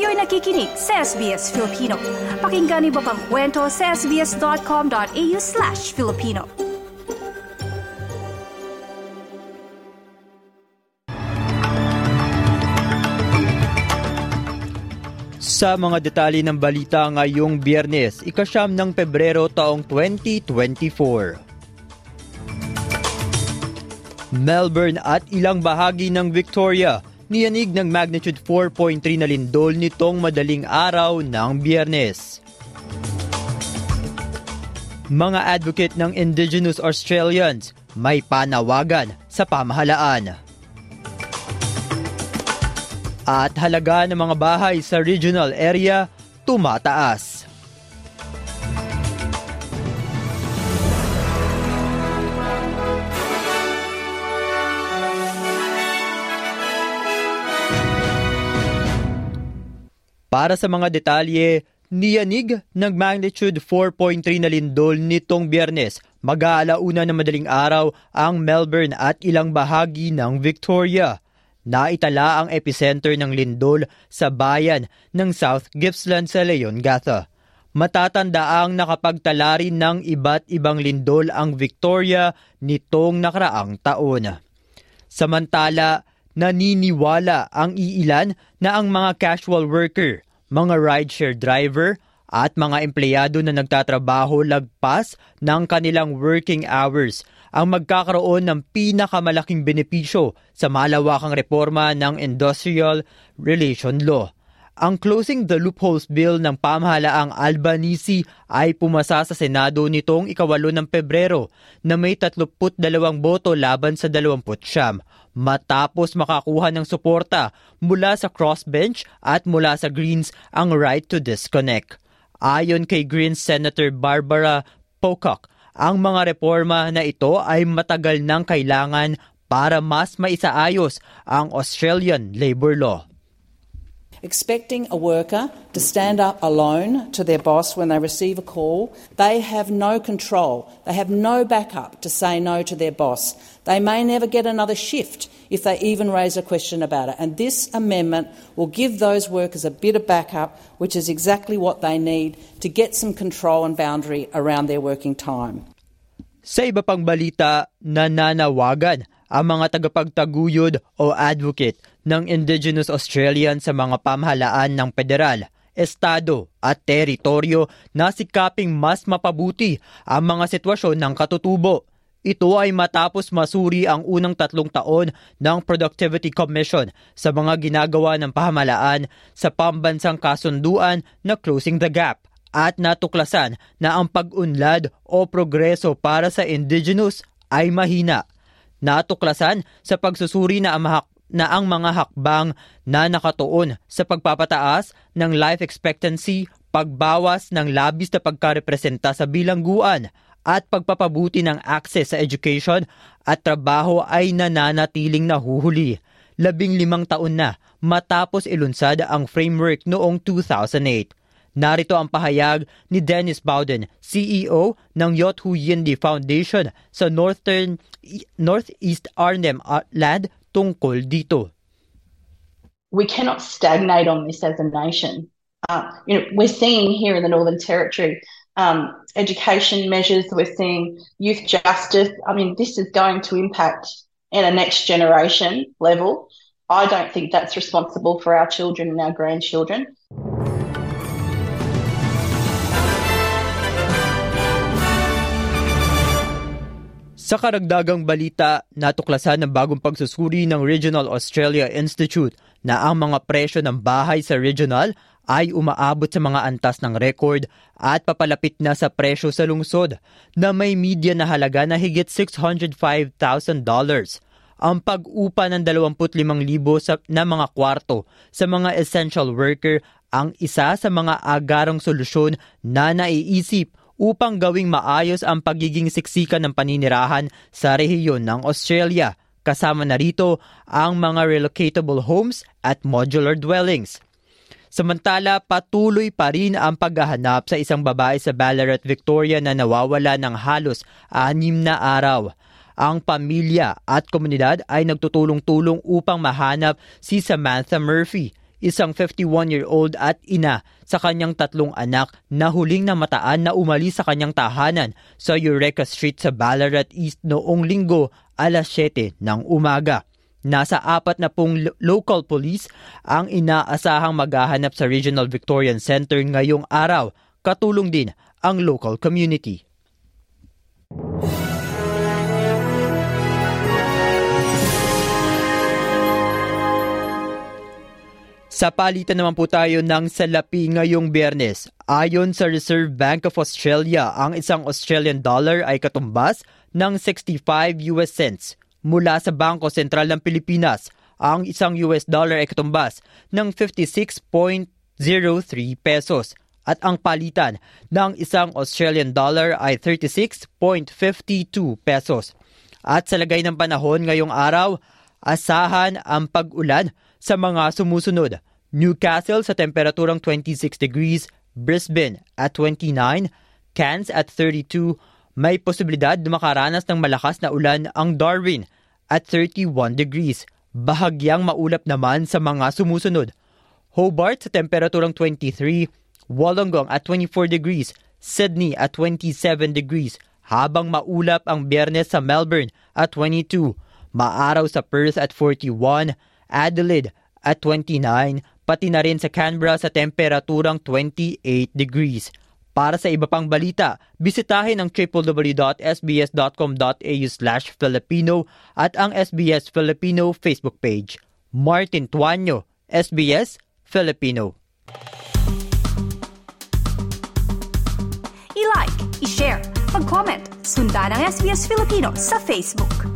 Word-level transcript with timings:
Kayo'y 0.00 0.16
nakikinig 0.16 0.72
sa 0.80 1.04
SBS 1.04 1.52
Filipino. 1.52 2.00
Pakinggan 2.40 2.88
niyo 2.88 3.04
pa 3.04 3.12
ang 3.12 3.20
kwento 3.28 3.68
sa 3.68 3.92
sbs.com.au 3.92 5.36
slash 5.36 5.92
Filipino. 5.92 6.48
Sa 15.36 15.76
mga 15.76 16.00
detalye 16.00 16.40
ng 16.48 16.56
balita 16.56 17.04
ngayong 17.12 17.60
biyernes, 17.60 18.24
ikasyam 18.24 18.72
ng 18.72 18.96
Pebrero 18.96 19.52
taong 19.52 19.84
2024. 19.84 21.36
Melbourne 24.32 24.96
at 25.04 25.28
ilang 25.28 25.60
bahagi 25.60 26.08
ng 26.08 26.32
Victoria 26.32 27.04
niyanig 27.30 27.70
ng 27.70 27.86
magnitude 27.86 28.42
4.3 28.42 29.22
na 29.22 29.26
lindol 29.30 29.78
nitong 29.78 30.18
madaling 30.18 30.66
araw 30.66 31.22
ng 31.22 31.50
biyernes. 31.62 32.42
Mga 35.06 35.40
advocate 35.58 35.94
ng 35.94 36.10
Indigenous 36.18 36.82
Australians 36.82 37.70
may 37.94 38.18
panawagan 38.22 39.14
sa 39.30 39.46
pamahalaan. 39.46 40.34
At 43.30 43.54
halaga 43.54 44.10
ng 44.10 44.18
mga 44.18 44.34
bahay 44.34 44.82
sa 44.82 44.98
regional 44.98 45.54
area 45.54 46.10
tumataas. 46.42 47.29
Para 60.30 60.54
sa 60.54 60.70
mga 60.70 60.94
detalye, 60.94 61.66
niyanig 61.90 62.62
ng 62.70 62.94
magnitude 62.94 63.58
4.3 63.58 64.38
na 64.38 64.46
lindol 64.46 64.94
nitong 64.94 65.50
biyernes. 65.50 65.98
Mag-aalauna 66.22 67.02
ng 67.02 67.18
madaling 67.18 67.50
araw 67.50 67.90
ang 68.14 68.38
Melbourne 68.38 68.94
at 68.94 69.18
ilang 69.26 69.50
bahagi 69.50 70.14
ng 70.14 70.38
Victoria. 70.38 71.18
Naitala 71.66 72.46
ang 72.46 72.48
epicenter 72.54 73.18
ng 73.18 73.34
lindol 73.34 73.90
sa 74.06 74.30
bayan 74.30 74.86
ng 75.10 75.34
South 75.34 75.66
Gippsland 75.74 76.30
sa 76.30 76.46
Leongatha. 76.46 77.26
Matatanda 77.74 78.62
ang 78.62 78.78
nakapagtala 78.78 79.58
rin 79.58 79.82
ng 79.82 80.06
iba't 80.06 80.46
ibang 80.46 80.78
lindol 80.78 81.26
ang 81.34 81.58
Victoria 81.58 82.30
nitong 82.62 83.18
nakaraang 83.18 83.82
taon. 83.82 84.38
Samantala, 85.10 86.06
naniniwala 86.40 87.52
ang 87.52 87.76
iilan 87.76 88.32
na 88.64 88.80
ang 88.80 88.88
mga 88.88 89.20
casual 89.20 89.68
worker, 89.68 90.24
mga 90.48 90.80
rideshare 90.80 91.36
driver 91.36 92.00
at 92.32 92.56
mga 92.56 92.80
empleyado 92.80 93.44
na 93.44 93.52
nagtatrabaho 93.52 94.40
lagpas 94.40 95.20
ng 95.44 95.68
kanilang 95.68 96.16
working 96.16 96.64
hours 96.64 97.20
ang 97.50 97.74
magkakaroon 97.74 98.46
ng 98.46 98.60
pinakamalaking 98.70 99.66
benepisyo 99.66 100.38
sa 100.54 100.70
malawakang 100.70 101.34
reforma 101.34 101.90
ng 101.92 102.16
Industrial 102.16 103.02
Relation 103.36 104.00
Law. 104.00 104.30
Ang 104.80 104.96
Closing 104.96 105.44
the 105.44 105.60
Loopholes 105.60 106.08
Bill 106.08 106.40
ng 106.40 106.56
pamahalaang 106.56 107.36
Albanese 107.36 108.24
ay 108.48 108.72
pumasa 108.72 109.20
sa 109.28 109.36
Senado 109.36 109.84
nitong 109.84 110.32
ikawalo 110.32 110.72
ng 110.72 110.88
Pebrero 110.88 111.52
na 111.84 112.00
may 112.00 112.16
32 112.16 112.48
boto 113.20 113.52
laban 113.52 114.00
sa 114.00 114.08
20 114.08 114.40
siyam 114.64 115.04
matapos 115.36 116.16
makakuha 116.16 116.72
ng 116.72 116.88
suporta 116.88 117.52
mula 117.76 118.16
sa 118.16 118.32
crossbench 118.32 119.04
at 119.20 119.44
mula 119.44 119.76
sa 119.76 119.92
Greens 119.92 120.32
ang 120.48 120.72
right 120.72 121.04
to 121.12 121.20
disconnect. 121.20 122.00
Ayon 122.40 122.88
kay 122.88 123.04
Greens 123.04 123.36
Senator 123.36 123.92
Barbara 123.92 124.64
Pocock, 125.04 125.52
ang 125.76 126.00
mga 126.00 126.32
reforma 126.32 126.88
na 126.88 127.04
ito 127.04 127.36
ay 127.36 127.68
matagal 127.68 128.24
nang 128.24 128.48
kailangan 128.48 129.20
para 129.44 129.84
mas 129.84 130.16
maisaayos 130.16 131.04
ang 131.28 131.52
Australian 131.52 132.32
labor 132.32 132.80
law. 132.80 133.09
Expecting 134.22 134.86
a 134.90 134.96
worker 134.96 135.50
to 135.72 135.80
stand 135.80 136.20
up 136.20 136.42
alone 136.42 137.10
to 137.12 137.24
their 137.24 137.38
boss 137.38 137.76
when 137.76 137.88
they 137.88 137.98
receive 137.98 138.38
a 138.38 138.42
call, 138.42 138.94
they 139.16 139.40
have 139.40 139.70
no 139.70 140.00
control. 140.00 140.70
They 140.84 140.92
have 140.92 141.08
no 141.08 141.44
backup 141.44 142.02
to 142.02 142.10
say 142.10 142.40
no 142.40 142.62
to 142.64 142.76
their 142.76 142.92
boss. 142.92 143.34
They 143.64 143.80
may 143.80 144.04
never 144.04 144.26
get 144.26 144.46
another 144.46 144.74
shift 144.74 145.28
if 145.48 145.62
they 145.62 145.78
even 145.80 146.10
raise 146.10 146.36
a 146.36 146.42
question 146.42 146.82
about 146.82 147.08
it. 147.10 147.16
And 147.18 147.36
this 147.36 147.72
amendment 147.74 148.28
will 148.56 148.68
give 148.68 148.98
those 148.98 149.28
workers 149.28 149.64
a 149.64 149.70
bit 149.70 149.96
of 149.96 150.06
backup, 150.06 150.60
which 150.78 150.96
is 150.96 151.08
exactly 151.08 151.56
what 151.56 151.80
they 151.80 151.98
need 151.98 152.36
to 152.60 152.68
get 152.68 152.94
some 152.94 153.14
control 153.14 153.64
and 153.64 153.76
boundary 153.76 154.28
around 154.34 154.66
their 154.66 154.80
working 154.80 155.14
time. 155.14 155.64
Sa 156.40 156.64
iba 156.64 156.80
pang 156.80 157.04
balita, 157.04 157.68
nananawagan 157.84 159.04
ang 159.30 159.44
mga 159.46 159.76
tagapagtaguyod 159.76 160.80
o 160.98 161.12
advocate 161.12 161.78
ng 162.04 162.28
Indigenous 162.28 162.88
Australian 162.88 163.58
sa 163.58 163.72
mga 163.74 164.00
pamahalaan 164.04 164.76
ng 164.76 164.90
federal, 164.92 165.48
estado 165.72 166.50
at 166.60 166.80
teritoryo 166.84 167.70
na 167.96 168.12
sikaping 168.12 168.72
mas 168.72 169.04
mapabuti 169.08 169.80
ang 170.04 170.26
mga 170.36 170.58
sitwasyon 170.58 170.96
ng 170.98 171.14
katutubo. 171.16 171.88
Ito 172.20 172.60
ay 172.60 172.76
matapos 172.76 173.32
masuri 173.32 173.88
ang 173.88 174.04
unang 174.04 174.36
tatlong 174.36 174.68
taon 174.68 175.08
ng 175.40 175.58
Productivity 175.64 176.28
Commission 176.28 176.92
sa 177.16 177.32
mga 177.32 177.56
ginagawa 177.56 178.20
ng 178.20 178.28
pamahalaan 178.28 179.08
sa 179.32 179.48
pambansang 179.48 180.20
kasunduan 180.20 181.00
na 181.24 181.40
Closing 181.40 181.80
the 181.80 181.88
Gap 181.88 182.28
at 182.52 182.76
natuklasan 182.76 183.56
na 183.80 183.96
ang 183.96 184.12
pag-unlad 184.12 184.92
o 185.08 185.24
progreso 185.24 185.96
para 185.96 186.28
sa 186.28 186.44
indigenous 186.44 187.24
ay 187.48 187.72
mahina 187.72 188.28
natuklasan 188.80 189.62
sa 189.84 190.00
pagsusuri 190.00 190.58
na 190.64 190.74
ang, 190.74 190.88
na 191.30 191.48
ang 191.50 191.66
mga 191.66 191.90
hakbang 191.94 192.52
na 192.82 193.06
nakatuon 193.06 193.78
sa 193.86 194.02
pagpapataas 194.02 194.92
ng 195.14 195.32
life 195.34 195.62
expectancy, 195.62 196.50
pagbawas 196.74 197.54
ng 197.54 197.70
labis 197.70 198.10
na 198.10 198.20
pagkarepresenta 198.22 199.14
sa 199.14 199.24
bilangguan, 199.26 200.10
at 200.40 200.64
pagpapabuti 200.72 201.44
ng 201.44 201.60
access 201.62 202.12
sa 202.12 202.18
education 202.18 202.88
at 203.28 203.44
trabaho 203.44 204.00
ay 204.08 204.32
nananatiling 204.32 205.28
nahuhuli. 205.28 206.00
Labing 206.40 206.80
limang 206.80 207.04
taon 207.04 207.36
na 207.36 207.60
matapos 207.84 208.48
ilunsad 208.48 209.04
ang 209.04 209.28
framework 209.28 209.84
noong 209.84 210.20
2008. 210.24 211.12
Narito 211.50 211.98
ang 211.98 212.06
pahayag 212.06 212.64
ni 212.88 213.02
Dennis 213.02 213.42
Bowden, 213.42 213.90
CEO 213.98 214.78
ng 214.94 215.12
Yot 215.18 215.42
Hu 215.42 215.58
Yindi 215.58 215.98
Foundation 215.98 216.70
sa 216.94 217.10
Northern 217.10 217.76
Northeast 218.38 219.10
Arnhem 219.18 219.58
Land 219.92 220.30
tungkol 220.52 221.06
dito. 221.06 221.50
We 222.90 223.06
cannot 223.06 223.40
stagnate 223.40 224.08
on 224.10 224.26
this 224.26 224.42
as 224.42 224.58
a 224.58 224.66
nation. 224.66 225.30
Uh, 225.68 225.90
you 226.06 226.18
know, 226.18 226.26
we're 226.34 226.50
seeing 226.50 226.90
here 226.90 227.14
in 227.14 227.22
the 227.22 227.28
Northern 227.28 227.58
Territory 227.58 228.20
um, 228.56 228.94
education 229.16 229.88
measures, 229.88 230.26
we're 230.32 230.54
seeing 230.54 231.00
youth 231.18 231.46
justice. 231.46 232.10
I 232.26 232.34
mean, 232.34 232.56
this 232.58 232.78
is 232.78 232.90
going 232.92 233.22
to 233.22 233.36
impact 233.36 233.86
at 234.32 234.44
a 234.44 234.54
next 234.54 234.86
generation 234.86 235.74
level. 235.80 236.28
I 236.68 236.86
don't 236.86 237.12
think 237.12 237.32
that's 237.32 237.56
responsible 237.56 238.20
for 238.20 238.36
our 238.36 238.46
children 238.46 238.90
and 238.90 239.00
our 239.00 239.12
grandchildren. 239.12 239.96
Sa 247.30 247.38
karagdagang 247.38 248.10
balita, 248.10 248.66
natuklasan 248.74 249.46
ng 249.46 249.54
bagong 249.54 249.78
pagsusuri 249.78 250.50
ng 250.50 250.66
Regional 250.66 251.06
Australia 251.06 251.70
Institute 251.70 252.34
na 252.66 252.82
ang 252.82 252.98
mga 252.98 253.22
presyo 253.22 253.62
ng 253.62 253.78
bahay 253.86 254.18
sa 254.18 254.34
regional 254.34 254.90
ay 255.30 255.54
umaabot 255.54 256.10
sa 256.10 256.18
mga 256.18 256.42
antas 256.42 256.82
ng 256.82 256.98
record 256.98 257.46
at 257.78 258.02
papalapit 258.02 258.58
na 258.58 258.74
sa 258.74 258.90
presyo 258.90 259.30
sa 259.30 259.46
lungsod 259.46 260.02
na 260.34 260.50
may 260.50 260.74
media 260.74 261.14
na 261.14 261.22
halaga 261.22 261.70
na 261.70 261.78
higit 261.78 262.10
$605,000. 262.10 263.14
Ang 264.58 264.76
pag-upa 264.82 265.46
ng 265.54 265.62
25,000 265.62 266.82
sa, 266.82 266.98
na 267.06 267.22
mga 267.22 267.46
kwarto 267.54 268.10
sa 268.34 268.50
mga 268.50 268.74
essential 268.74 269.30
worker 269.30 269.78
ang 270.10 270.34
isa 270.42 270.74
sa 270.74 270.88
mga 270.90 271.22
agarang 271.22 271.78
solusyon 271.78 272.34
na 272.58 272.90
naiisip 272.90 273.70
upang 274.00 274.40
gawing 274.40 274.72
maayos 274.72 275.20
ang 275.20 275.44
pagiging 275.44 275.92
siksikan 275.92 276.40
ng 276.48 276.56
paninirahan 276.56 277.28
sa 277.52 277.76
rehiyon 277.76 278.24
ng 278.24 278.48
Australia. 278.48 279.12
Kasama 279.44 279.84
na 279.84 280.00
rito 280.00 280.40
ang 280.64 280.96
mga 280.96 281.28
relocatable 281.28 282.00
homes 282.00 282.40
at 282.64 282.80
modular 282.80 283.36
dwellings. 283.36 284.00
Samantala, 284.70 285.42
patuloy 285.42 286.08
pa 286.14 286.32
rin 286.32 286.56
ang 286.56 286.78
paghahanap 286.78 287.50
sa 287.50 287.58
isang 287.58 287.82
babae 287.82 288.16
sa 288.22 288.30
Ballarat, 288.32 288.80
Victoria 288.86 289.42
na 289.42 289.52
nawawala 289.52 290.16
ng 290.16 290.32
halos 290.32 290.86
anim 291.10 291.60
na 291.60 291.76
araw. 291.76 292.32
Ang 292.78 293.02
pamilya 293.04 293.76
at 293.84 294.08
komunidad 294.08 294.64
ay 294.70 294.88
nagtutulong-tulong 294.88 295.84
upang 295.84 296.16
mahanap 296.16 296.80
si 297.02 297.20
Samantha 297.20 297.76
Murphy, 297.76 298.32
isang 298.60 298.92
51-year-old 298.92 299.96
at 299.96 300.20
ina 300.28 300.62
sa 300.84 301.00
kanyang 301.00 301.32
tatlong 301.34 301.72
anak 301.74 302.12
na 302.28 302.52
huling 302.52 302.84
namataan 302.84 303.48
na 303.48 303.52
umalis 303.56 303.98
sa 303.98 304.04
kanyang 304.06 304.36
tahanan 304.36 304.92
sa 305.16 305.34
Eureka 305.34 305.88
Street 305.88 306.20
sa 306.20 306.30
Ballarat 306.30 306.92
East 306.92 307.20
noong 307.24 307.64
linggo 307.64 308.12
alas 308.36 308.68
7 308.72 309.16
ng 309.18 309.40
umaga. 309.48 310.04
Nasa 310.40 310.80
apat 310.80 311.20
na 311.20 311.28
pong 311.28 311.68
local 311.84 312.24
police 312.24 312.64
ang 313.04 313.28
inaasahang 313.28 314.16
maghahanap 314.16 314.72
sa 314.72 314.88
Regional 314.88 315.28
Victorian 315.28 315.76
Center 315.76 316.16
ngayong 316.16 316.64
araw. 316.72 317.12
Katulong 317.44 317.92
din 317.92 318.08
ang 318.40 318.64
local 318.64 318.96
community. 318.96 319.68
Sa 328.60 328.68
palitan 328.68 329.16
naman 329.16 329.32
po 329.32 329.48
tayo 329.48 329.80
ng 329.80 330.12
salapi 330.12 330.68
ngayong 330.68 331.08
biyernes. 331.08 331.72
Ayon 331.88 332.36
sa 332.36 332.44
Reserve 332.44 332.92
Bank 332.92 333.24
of 333.24 333.40
Australia, 333.40 334.12
ang 334.12 334.36
isang 334.36 334.68
Australian 334.68 335.24
dollar 335.24 335.64
ay 335.64 335.80
katumbas 335.80 336.44
ng 336.76 337.00
65 337.00 337.40
US 337.96 338.12
cents. 338.12 338.60
Mula 338.84 339.16
sa 339.16 339.32
Bangko 339.32 339.72
Sentral 339.72 340.12
ng 340.12 340.20
Pilipinas, 340.20 340.92
ang 341.16 341.48
isang 341.48 341.72
US 341.88 342.04
dollar 342.04 342.36
ay 342.36 342.44
katumbas 342.52 343.00
ng 343.32 343.48
56.03 343.56 344.28
pesos 345.80 346.36
at 346.68 346.84
ang 346.84 347.00
palitan 347.00 347.56
ng 347.88 348.12
isang 348.20 348.52
Australian 348.52 349.16
dollar 349.16 349.56
ay 349.56 349.80
36.52 349.80 350.52
pesos. 351.80 352.36
At 352.84 353.08
sa 353.08 353.16
lagay 353.16 353.40
ng 353.40 353.56
panahon 353.56 354.04
ngayong 354.04 354.28
araw, 354.28 354.76
asahan 355.24 355.96
ang 356.04 356.28
pag-ulan 356.28 356.92
sa 357.16 357.40
mga 357.40 357.72
sumusunod 357.72 358.36
Newcastle 358.70 359.42
sa 359.42 359.50
temperaturang 359.50 360.22
26 360.22 360.78
degrees, 360.78 361.26
Brisbane 361.58 362.22
at 362.38 362.54
29, 362.54 363.26
Cairns 363.74 364.06
at 364.14 364.30
32, 364.30 364.94
may 365.34 365.58
posibilidad 365.58 366.14
na 366.14 366.38
makaranas 366.38 366.86
ng 366.86 367.02
malakas 367.02 367.42
na 367.42 367.50
ulan 367.50 367.90
ang 367.98 368.14
Darwin 368.14 368.70
at 369.10 369.26
31 369.26 369.98
degrees. 369.98 370.46
Bahagyang 370.70 371.42
maulap 371.42 371.82
naman 371.82 372.30
sa 372.30 372.38
mga 372.38 372.70
sumusunod. 372.70 373.34
Hobart 373.98 374.46
sa 374.46 374.54
temperaturang 374.54 375.18
23, 375.18 375.90
Wollongong 376.30 376.86
at 376.86 377.02
24 377.02 377.50
degrees, 377.50 377.90
Sydney 378.22 378.78
at 378.78 378.94
27 378.94 379.74
degrees, 379.74 380.14
habang 380.46 380.94
maulap 380.94 381.42
ang 381.50 381.66
biyernes 381.66 382.14
sa 382.14 382.22
Melbourne 382.22 382.70
at 382.94 383.18
22, 383.18 383.74
maaraw 384.14 384.62
sa 384.70 384.78
Perth 384.78 385.18
at 385.18 385.34
41, 385.34 386.14
Adelaide 386.46 387.10
at 387.42 387.58
29, 387.58 388.46
pati 388.70 388.86
na 388.86 389.02
rin 389.02 389.18
sa 389.18 389.26
Canberra 389.26 389.74
sa 389.74 389.90
temperaturang 389.90 390.78
28 390.86 391.42
degrees. 391.74 392.30
Para 392.70 392.94
sa 392.94 393.10
iba 393.10 393.26
pang 393.26 393.50
balita, 393.50 393.98
bisitahin 394.22 394.78
ang 394.78 394.94
www.sbs.com.au 394.94 395.66
slash 397.26 397.74
Filipino 397.74 398.46
at 398.78 398.94
ang 398.94 399.10
SBS 399.10 399.66
Filipino 399.74 400.30
Facebook 400.30 400.78
page. 400.78 401.18
Martin 401.50 402.06
Tuanyo, 402.06 402.62
SBS 402.86 403.58
Filipino. 403.82 404.54
I-like, 408.54 408.94
i-share, 409.18 409.58
mag-comment, 409.90 410.46
sundan 410.62 411.10
ang 411.10 411.26
SBS 411.26 411.66
Filipino 411.66 412.14
sa 412.14 412.38
Facebook. 412.38 413.09